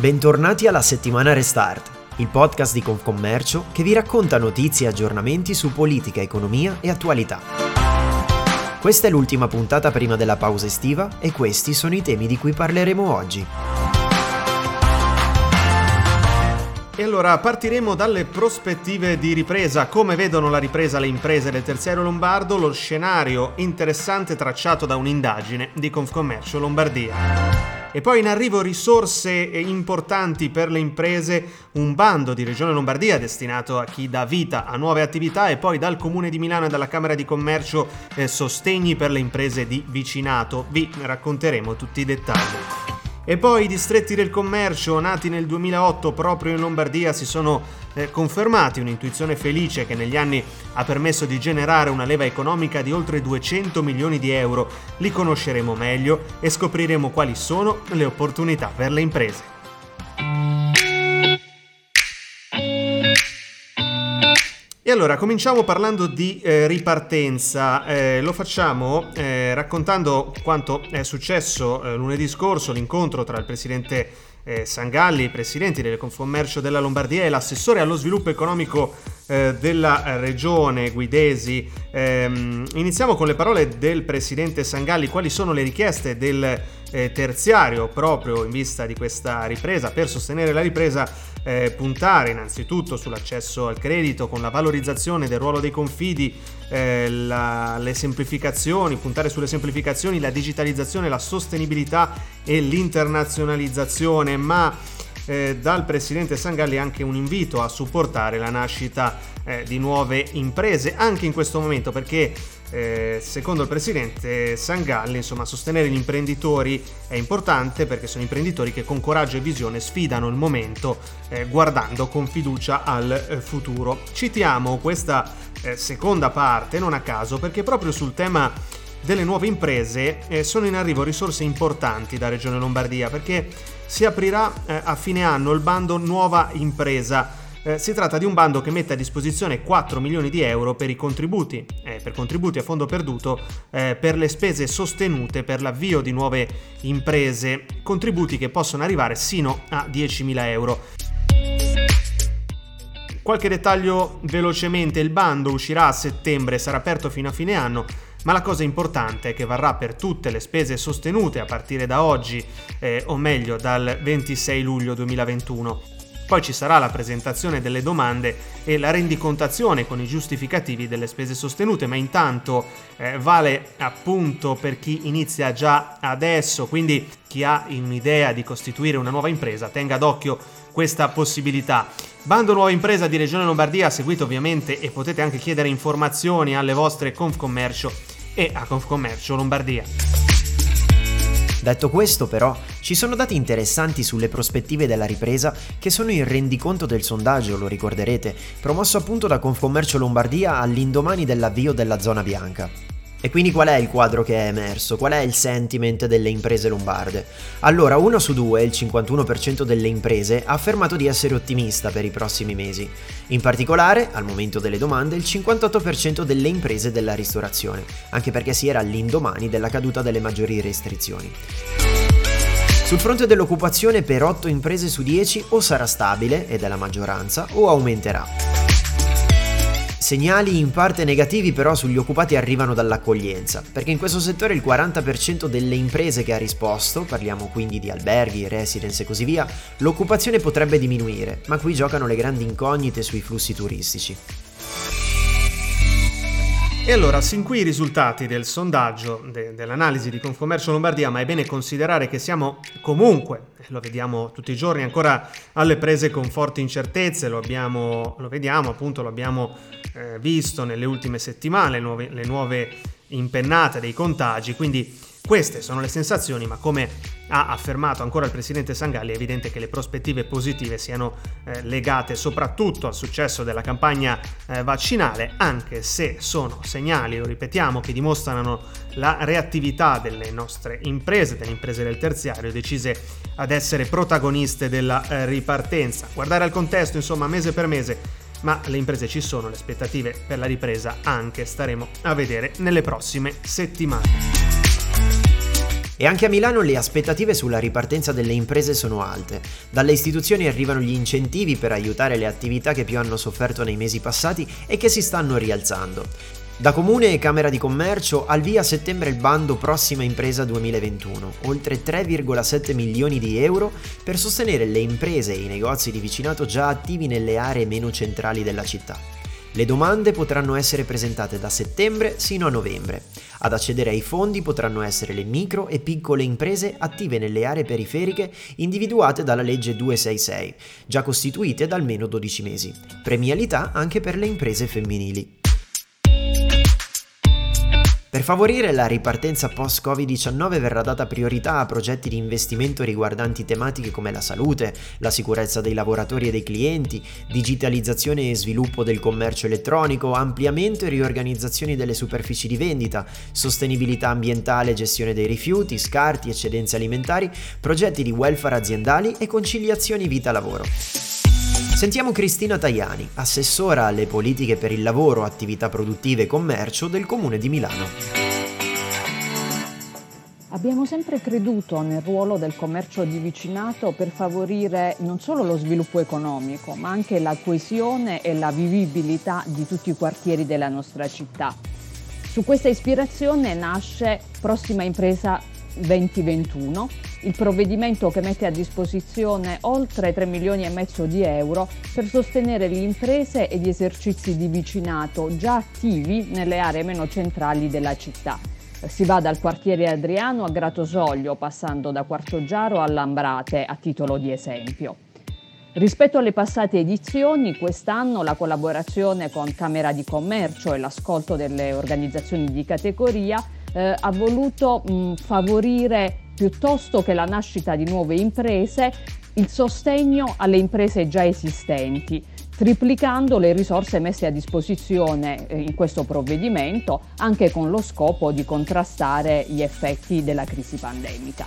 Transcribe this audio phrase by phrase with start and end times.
[0.00, 5.72] Bentornati alla settimana Restart, il podcast di Confcommercio che vi racconta notizie e aggiornamenti su
[5.72, 7.40] politica, economia e attualità.
[8.80, 12.52] Questa è l'ultima puntata prima della pausa estiva e questi sono i temi di cui
[12.52, 13.44] parleremo oggi.
[16.94, 22.04] E allora partiremo dalle prospettive di ripresa, come vedono la ripresa le imprese del terziario
[22.04, 27.77] lombardo, lo scenario interessante tracciato da un'indagine di Confcommercio Lombardia.
[27.90, 33.78] E poi in arrivo risorse importanti per le imprese, un bando di Regione Lombardia destinato
[33.78, 36.88] a chi dà vita a nuove attività e poi dal Comune di Milano e dalla
[36.88, 40.66] Camera di Commercio eh, sostegni per le imprese di vicinato.
[40.68, 42.96] Vi racconteremo tutti i dettagli.
[43.24, 47.60] E poi i distretti del commercio nati nel 2008 proprio in Lombardia si sono
[47.98, 50.42] eh, confermati, un'intuizione felice che negli anni
[50.74, 54.70] ha permesso di generare una leva economica di oltre 200 milioni di euro.
[54.98, 59.56] Li conosceremo meglio e scopriremo quali sono le opportunità per le imprese.
[64.88, 71.82] E allora cominciamo parlando di eh, ripartenza, eh, lo facciamo eh, raccontando quanto è successo
[71.82, 74.10] eh, lunedì scorso, l'incontro tra il presidente
[74.48, 78.94] eh, Sangalli, i presidenti del Confommercio della Lombardia e l'assessore allo sviluppo economico
[79.30, 81.70] eh, della regione Guidesi.
[81.90, 86.58] Ehm, iniziamo con le parole del presidente Sangalli, quali sono le richieste del
[86.90, 91.06] eh, terziario proprio in vista di questa ripresa, per sostenere la ripresa
[91.42, 96.34] eh, puntare innanzitutto sull'accesso al credito con la valorizzazione del ruolo dei confidi,
[96.70, 102.12] le semplificazioni, puntare sulle semplificazioni, la digitalizzazione, la sostenibilità
[102.44, 104.76] e l'internazionalizzazione, ma
[105.28, 110.94] eh, dal presidente Sangalli anche un invito a supportare la nascita eh, di nuove imprese
[110.96, 112.32] anche in questo momento perché
[112.70, 118.84] eh, secondo il presidente Sangalli, insomma, sostenere gli imprenditori è importante perché sono imprenditori che
[118.84, 120.98] con coraggio e visione sfidano il momento
[121.28, 124.00] eh, guardando con fiducia al eh, futuro.
[124.12, 125.32] Citiamo questa
[125.62, 128.52] eh, seconda parte non a caso perché proprio sul tema
[129.08, 133.48] delle nuove imprese eh, sono in arrivo risorse importanti da Regione Lombardia perché
[133.86, 137.32] si aprirà eh, a fine anno il bando Nuova Impresa.
[137.62, 140.90] Eh, si tratta di un bando che mette a disposizione 4 milioni di euro per
[140.90, 146.02] i contributi, eh, per contributi a fondo perduto, eh, per le spese sostenute per l'avvio
[146.02, 146.46] di nuove
[146.82, 150.84] imprese, contributi che possono arrivare sino a 10.000 euro.
[153.22, 157.84] Qualche dettaglio velocemente, il bando uscirà a settembre, sarà aperto fino a fine anno,
[158.24, 162.02] ma la cosa importante è che varrà per tutte le spese sostenute a partire da
[162.02, 162.44] oggi,
[162.78, 165.96] eh, o meglio dal 26 luglio 2021.
[166.28, 171.34] Poi ci sarà la presentazione delle domande e la rendicontazione con i giustificativi delle spese
[171.34, 172.66] sostenute, ma intanto
[172.98, 179.08] eh, vale appunto per chi inizia già adesso, quindi chi ha un'idea di costituire una
[179.08, 180.38] nuova impresa, tenga d'occhio
[180.70, 181.86] questa possibilità.
[182.24, 187.12] Bando Nuova Impresa di Regione Lombardia, seguito ovviamente e potete anche chiedere informazioni alle vostre
[187.12, 188.07] Confcommercio
[188.38, 189.82] e a Confcommercio Lombardia.
[191.60, 196.86] Detto questo però, ci sono dati interessanti sulle prospettive della ripresa che sono il rendiconto
[196.86, 202.97] del sondaggio, lo ricorderete, promosso appunto da Confcommercio Lombardia all'indomani dell'avvio della zona bianca.
[203.20, 204.96] E quindi qual è il quadro che è emerso?
[204.96, 207.26] Qual è il sentiment delle imprese lombarde?
[207.60, 212.10] Allora, uno su due, il 51% delle imprese, ha affermato di essere ottimista per i
[212.10, 212.88] prossimi mesi.
[213.28, 218.68] In particolare, al momento delle domande, il 58% delle imprese della ristorazione, anche perché si
[218.68, 221.32] era all'indomani della caduta delle maggiori restrizioni.
[222.84, 227.48] Sul fronte dell'occupazione per 8 imprese su 10 o sarà stabile, ed è la maggioranza,
[227.52, 228.47] o aumenterà.
[230.08, 235.44] Segnali in parte negativi però sugli occupati arrivano dall'accoglienza, perché in questo settore il 40%
[235.44, 239.46] delle imprese che ha risposto, parliamo quindi di alberghi, residence e così via,
[239.80, 244.16] l'occupazione potrebbe diminuire, ma qui giocano le grandi incognite sui flussi turistici.
[246.88, 251.26] E allora, sin qui i risultati del sondaggio, de- dell'analisi di Confcommercio Lombardia, ma è
[251.26, 256.62] bene considerare che siamo comunque, lo vediamo tutti i giorni, ancora alle prese con forti
[256.62, 259.54] incertezze, lo, abbiamo, lo vediamo appunto, lo abbiamo
[259.92, 262.70] eh, visto nelle ultime settimane, le nuove, le nuove
[263.08, 264.98] impennate dei contagi, quindi
[265.28, 266.88] queste sono le sensazioni, ma come
[267.28, 272.14] ha affermato ancora il presidente Sangalli, è evidente che le prospettive positive siano eh, legate
[272.14, 278.62] soprattutto al successo della campagna eh, vaccinale, anche se sono segnali, lo ripetiamo, che dimostrano
[278.94, 282.98] la reattività delle nostre imprese, delle imprese del terziario, decise
[283.34, 286.08] ad essere protagoniste della eh, ripartenza.
[286.14, 287.98] Guardare al contesto, insomma, mese per mese,
[288.40, 292.80] ma le imprese ci sono, le aspettative per la ripresa anche staremo a vedere nelle
[292.80, 294.47] prossime settimane.
[296.00, 299.40] E anche a Milano le aspettative sulla ripartenza delle imprese sono alte.
[299.68, 303.98] Dalle istituzioni arrivano gli incentivi per aiutare le attività che più hanno sofferto nei mesi
[303.98, 306.06] passati e che si stanno rialzando.
[306.56, 311.32] Da Comune e Camera di Commercio al via a settembre il bando Prossima Impresa 2021,
[311.46, 313.72] oltre 3,7 milioni di euro
[314.04, 318.44] per sostenere le imprese e i negozi di vicinato già attivi nelle aree meno centrali
[318.44, 319.17] della città.
[319.52, 323.02] Le domande potranno essere presentate da settembre sino a novembre.
[323.40, 328.30] Ad accedere ai fondi potranno essere le micro e piccole imprese attive nelle aree periferiche
[328.56, 330.54] individuate dalla legge 266,
[330.86, 332.74] già costituite da almeno 12 mesi.
[333.02, 335.37] Premialità anche per le imprese femminili.
[338.10, 344.10] Per favorire la ripartenza post-Covid-19 verrà data priorità a progetti di investimento riguardanti tematiche come
[344.10, 350.14] la salute, la sicurezza dei lavoratori e dei clienti, digitalizzazione e sviluppo del commercio elettronico,
[350.14, 357.30] ampliamento e riorganizzazione delle superfici di vendita, sostenibilità ambientale, gestione dei rifiuti, scarti, eccedenze alimentari,
[357.60, 361.07] progetti di welfare aziendali e conciliazioni vita-lavoro.
[361.78, 367.38] Sentiamo Cristina Tajani, assessora alle politiche per il lavoro, attività produttive e commercio del Comune
[367.38, 367.86] di Milano.
[370.48, 376.00] Abbiamo sempre creduto nel ruolo del commercio di vicinato per favorire non solo lo sviluppo
[376.00, 381.54] economico, ma anche la coesione e la vivibilità di tutti i quartieri della nostra città.
[382.28, 385.40] Su questa ispirazione nasce Prossima Impresa
[385.76, 386.88] 2021,
[387.20, 392.68] il provvedimento che mette a disposizione oltre 3 milioni e mezzo di euro per sostenere
[392.68, 398.38] le imprese e gli esercizi di vicinato già attivi nelle aree meno centrali della città.
[398.86, 404.30] Si va dal quartiere Adriano a Gratosoglio, passando da Quartoggiaro a Lambrate, a titolo di
[404.30, 404.96] esempio.
[405.72, 412.52] Rispetto alle passate edizioni, quest'anno la collaborazione con Camera di Commercio e l'ascolto delle organizzazioni
[412.52, 413.42] di categoria
[413.72, 418.92] eh, ha voluto mh, favorire piuttosto che la nascita di nuove imprese
[419.34, 422.24] il sostegno alle imprese già esistenti,
[422.56, 428.44] triplicando le risorse messe a disposizione eh, in questo provvedimento anche con lo scopo di
[428.44, 431.46] contrastare gli effetti della crisi pandemica.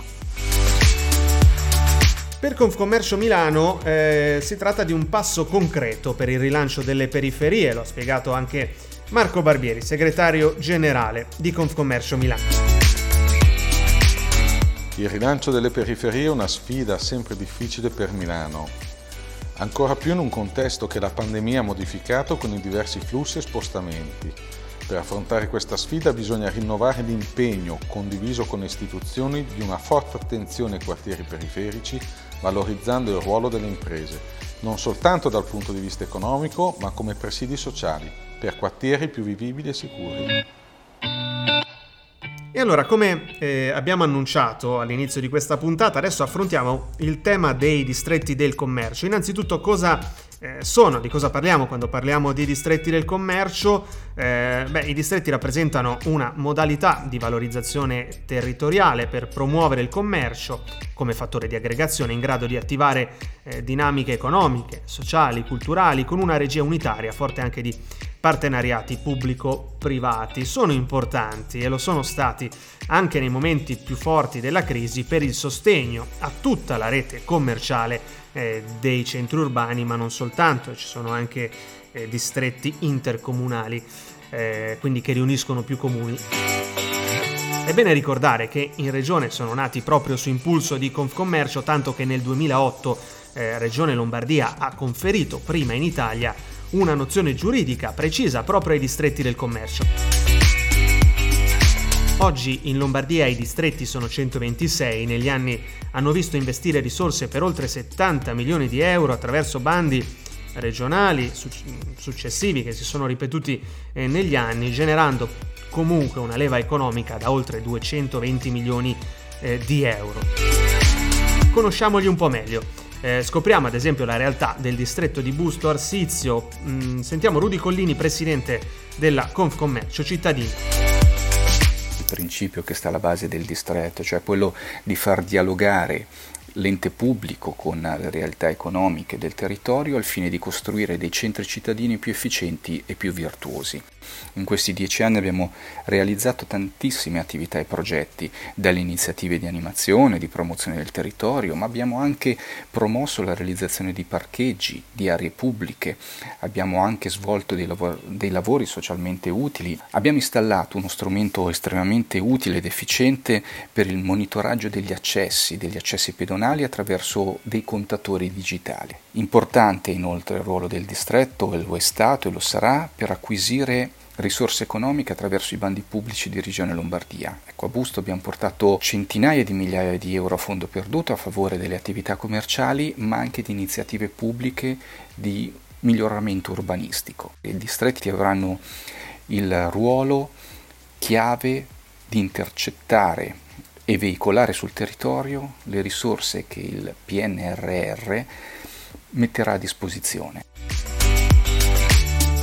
[2.38, 7.72] Per Confcommercio Milano eh, si tratta di un passo concreto per il rilancio delle periferie,
[7.72, 8.74] lo ha spiegato anche
[9.10, 12.81] Marco Barbieri, segretario generale di Confcommercio Milano.
[14.96, 18.68] Il rilancio delle periferie è una sfida sempre difficile per Milano,
[19.56, 23.40] ancora più in un contesto che la pandemia ha modificato con i diversi flussi e
[23.40, 24.30] spostamenti.
[24.86, 30.76] Per affrontare questa sfida bisogna rinnovare l'impegno condiviso con le istituzioni di una forte attenzione
[30.76, 31.98] ai quartieri periferici,
[32.42, 34.20] valorizzando il ruolo delle imprese,
[34.60, 39.70] non soltanto dal punto di vista economico, ma come presidi sociali per quartieri più vivibili
[39.70, 40.60] e sicuri.
[42.54, 47.82] E allora, come eh, abbiamo annunciato all'inizio di questa puntata, adesso affrontiamo il tema dei
[47.82, 49.06] distretti del commercio.
[49.06, 49.98] Innanzitutto, cosa
[50.38, 53.86] eh, sono, di cosa parliamo quando parliamo di distretti del commercio?
[54.14, 60.62] Eh, beh, i distretti rappresentano una modalità di valorizzazione territoriale per promuovere il commercio
[60.92, 63.12] come fattore di aggregazione in grado di attivare
[63.44, 67.74] eh, dinamiche economiche, sociali, culturali con una regia unitaria, forte anche di
[68.22, 70.44] partenariati pubblico-privati.
[70.44, 72.48] Sono importanti e lo sono stati
[72.86, 78.00] anche nei momenti più forti della crisi per il sostegno a tutta la rete commerciale
[78.30, 81.50] eh, dei centri urbani, ma non soltanto, ci sono anche
[81.90, 83.82] eh, distretti intercomunali,
[84.30, 86.16] eh, quindi che riuniscono più comuni.
[87.66, 92.04] È bene ricordare che in regione sono nati proprio su impulso di Confcommercio, tanto che
[92.04, 92.98] nel 2008
[93.32, 96.32] eh, Regione Lombardia ha conferito prima in Italia
[96.72, 99.84] una nozione giuridica precisa proprio ai distretti del commercio.
[102.18, 105.60] Oggi in Lombardia i distretti sono 126, negli anni
[105.90, 110.04] hanno visto investire risorse per oltre 70 milioni di euro attraverso bandi
[110.54, 111.32] regionali
[111.96, 113.60] successivi che si sono ripetuti
[113.92, 115.28] eh, negli anni, generando
[115.70, 118.96] comunque una leva economica da oltre 220 milioni
[119.40, 120.20] eh, di euro.
[121.52, 122.81] Conosciamoli un po' meglio.
[123.02, 126.48] Eh, scopriamo ad esempio la realtà del distretto di Busto Arsizio.
[126.64, 128.60] Mm, sentiamo Rudy Collini, presidente
[128.96, 130.80] della Confcommercio Cittadino
[132.12, 136.06] principio che sta alla base del distretto, cioè quello di far dialogare
[136.56, 141.96] l'ente pubblico con le realtà economiche del territorio al fine di costruire dei centri cittadini
[141.96, 143.82] più efficienti e più virtuosi.
[144.34, 145.52] In questi dieci anni abbiamo
[145.84, 151.98] realizzato tantissime attività e progetti, dalle iniziative di animazione, di promozione del territorio, ma abbiamo
[151.98, 152.36] anche
[152.70, 155.96] promosso la realizzazione di parcheggi, di aree pubbliche,
[156.40, 162.58] abbiamo anche svolto dei, lav- dei lavori socialmente utili, abbiamo installato uno strumento estremamente utile
[162.58, 163.42] ed efficiente
[163.72, 168.94] per il monitoraggio degli accessi, degli accessi pedonali attraverso dei contatori digitali.
[169.12, 173.91] Importante inoltre il ruolo del distretto, lo è stato e lo sarà per acquisire
[174.22, 177.40] risorse economiche attraverso i bandi pubblici di Regione Lombardia.
[177.44, 181.58] Ecco, a Busto abbiamo portato centinaia di migliaia di euro a fondo perduto a favore
[181.58, 184.78] delle attività commerciali, ma anche di iniziative pubbliche
[185.14, 187.34] di miglioramento urbanistico.
[187.42, 188.58] I distretti avranno
[189.26, 190.30] il ruolo
[190.98, 191.66] chiave
[192.08, 193.36] di intercettare
[193.84, 198.20] e veicolare sul territorio le risorse che il PNRR
[199.10, 200.44] metterà a disposizione.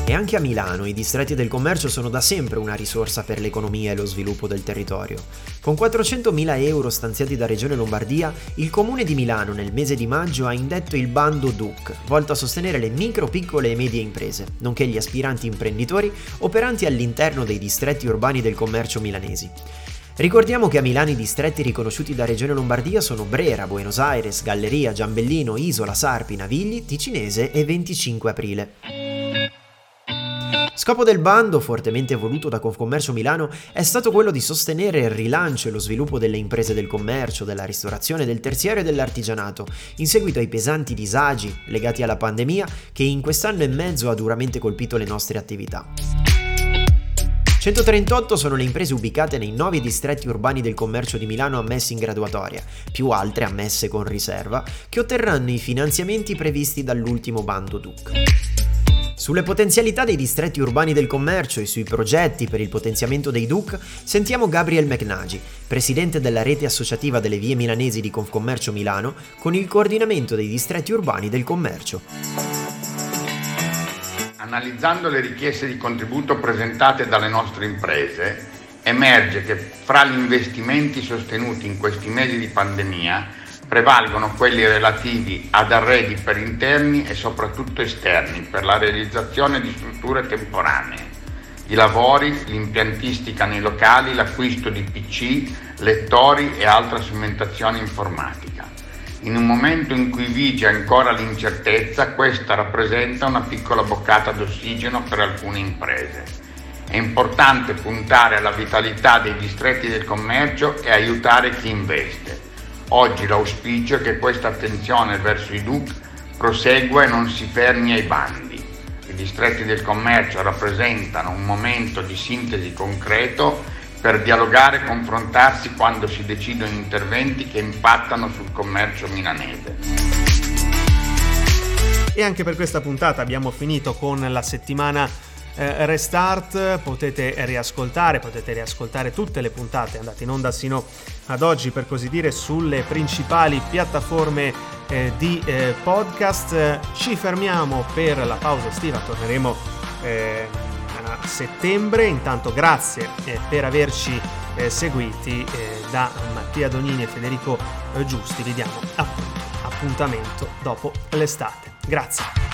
[0.10, 3.92] E anche a Milano i distretti del commercio sono da sempre una risorsa per l'economia
[3.92, 5.22] e lo sviluppo del territorio.
[5.62, 10.48] Con 400.000 euro stanziati da Regione Lombardia, il Comune di Milano nel mese di maggio
[10.48, 14.88] ha indetto il bando DUC, volto a sostenere le micro, piccole e medie imprese, nonché
[14.88, 19.48] gli aspiranti imprenditori operanti all'interno dei distretti urbani del commercio milanesi.
[20.16, 24.92] Ricordiamo che a Milano i distretti riconosciuti da Regione Lombardia sono Brera, Buenos Aires, Galleria,
[24.92, 28.99] Giambellino, Isola, Sarpi, Navigli, Ticinese e 25 aprile.
[30.80, 35.68] Scopo del bando, fortemente voluto da Confcommercio Milano, è stato quello di sostenere il rilancio
[35.68, 39.68] e lo sviluppo delle imprese del commercio, della ristorazione, del terziario e dell'artigianato,
[39.98, 44.58] in seguito ai pesanti disagi legati alla pandemia che in quest'anno e mezzo ha duramente
[44.58, 45.86] colpito le nostre attività.
[47.60, 52.00] 138 sono le imprese ubicate nei 9 distretti urbani del commercio di Milano ammesse in
[52.00, 58.12] graduatoria, più altre ammesse con riserva, che otterranno i finanziamenti previsti dall'ultimo bando DUC.
[59.20, 63.78] Sulle potenzialità dei distretti urbani del commercio e sui progetti per il potenziamento dei DUC
[64.06, 69.68] sentiamo Gabriel McNagi, presidente della rete associativa delle vie milanesi di Confcommercio Milano, con il
[69.68, 72.00] coordinamento dei distretti urbani del commercio.
[74.38, 78.48] Analizzando le richieste di contributo presentate dalle nostre imprese,
[78.84, 83.38] emerge che fra gli investimenti sostenuti in questi mesi di pandemia
[83.70, 90.26] prevalgono quelli relativi ad arredi per interni e soprattutto esterni per la realizzazione di strutture
[90.26, 91.18] temporanee,
[91.68, 98.68] i lavori, l'impiantistica nei locali, l'acquisto di PC, lettori e altra strumentazione informatica.
[99.22, 105.20] In un momento in cui vige ancora l'incertezza, questa rappresenta una piccola boccata d'ossigeno per
[105.20, 106.24] alcune imprese.
[106.90, 112.38] È importante puntare alla vitalità dei distretti del commercio e aiutare chi investe
[112.91, 115.93] Oggi l'auspicio è che questa attenzione verso i DUC
[116.38, 118.55] prosegua e non si fermi ai bandi.
[119.08, 123.63] I distretti del commercio rappresentano un momento di sintesi concreto
[124.01, 129.77] per dialogare e confrontarsi quando si decidono interventi che impattano sul commercio milanese.
[132.15, 135.08] E anche per questa puntata abbiamo finito con la settimana
[135.60, 140.86] eh, Restart, potete riascoltare, potete riascoltare tutte le puntate andate in onda sino
[141.25, 144.54] ad oggi per così dire sulle principali piattaforme
[144.88, 146.80] eh, di eh, podcast.
[146.94, 149.56] Ci fermiamo per la pausa estiva, torneremo
[150.01, 150.48] eh,
[151.04, 152.06] a settembre.
[152.06, 154.20] Intanto grazie eh, per averci
[154.56, 155.46] eh, seguiti
[155.92, 157.58] da Mattia Donini e Federico
[158.06, 158.44] Giusti.
[158.44, 158.80] Vi diamo
[159.63, 161.74] appuntamento dopo l'estate.
[161.86, 162.49] Grazie.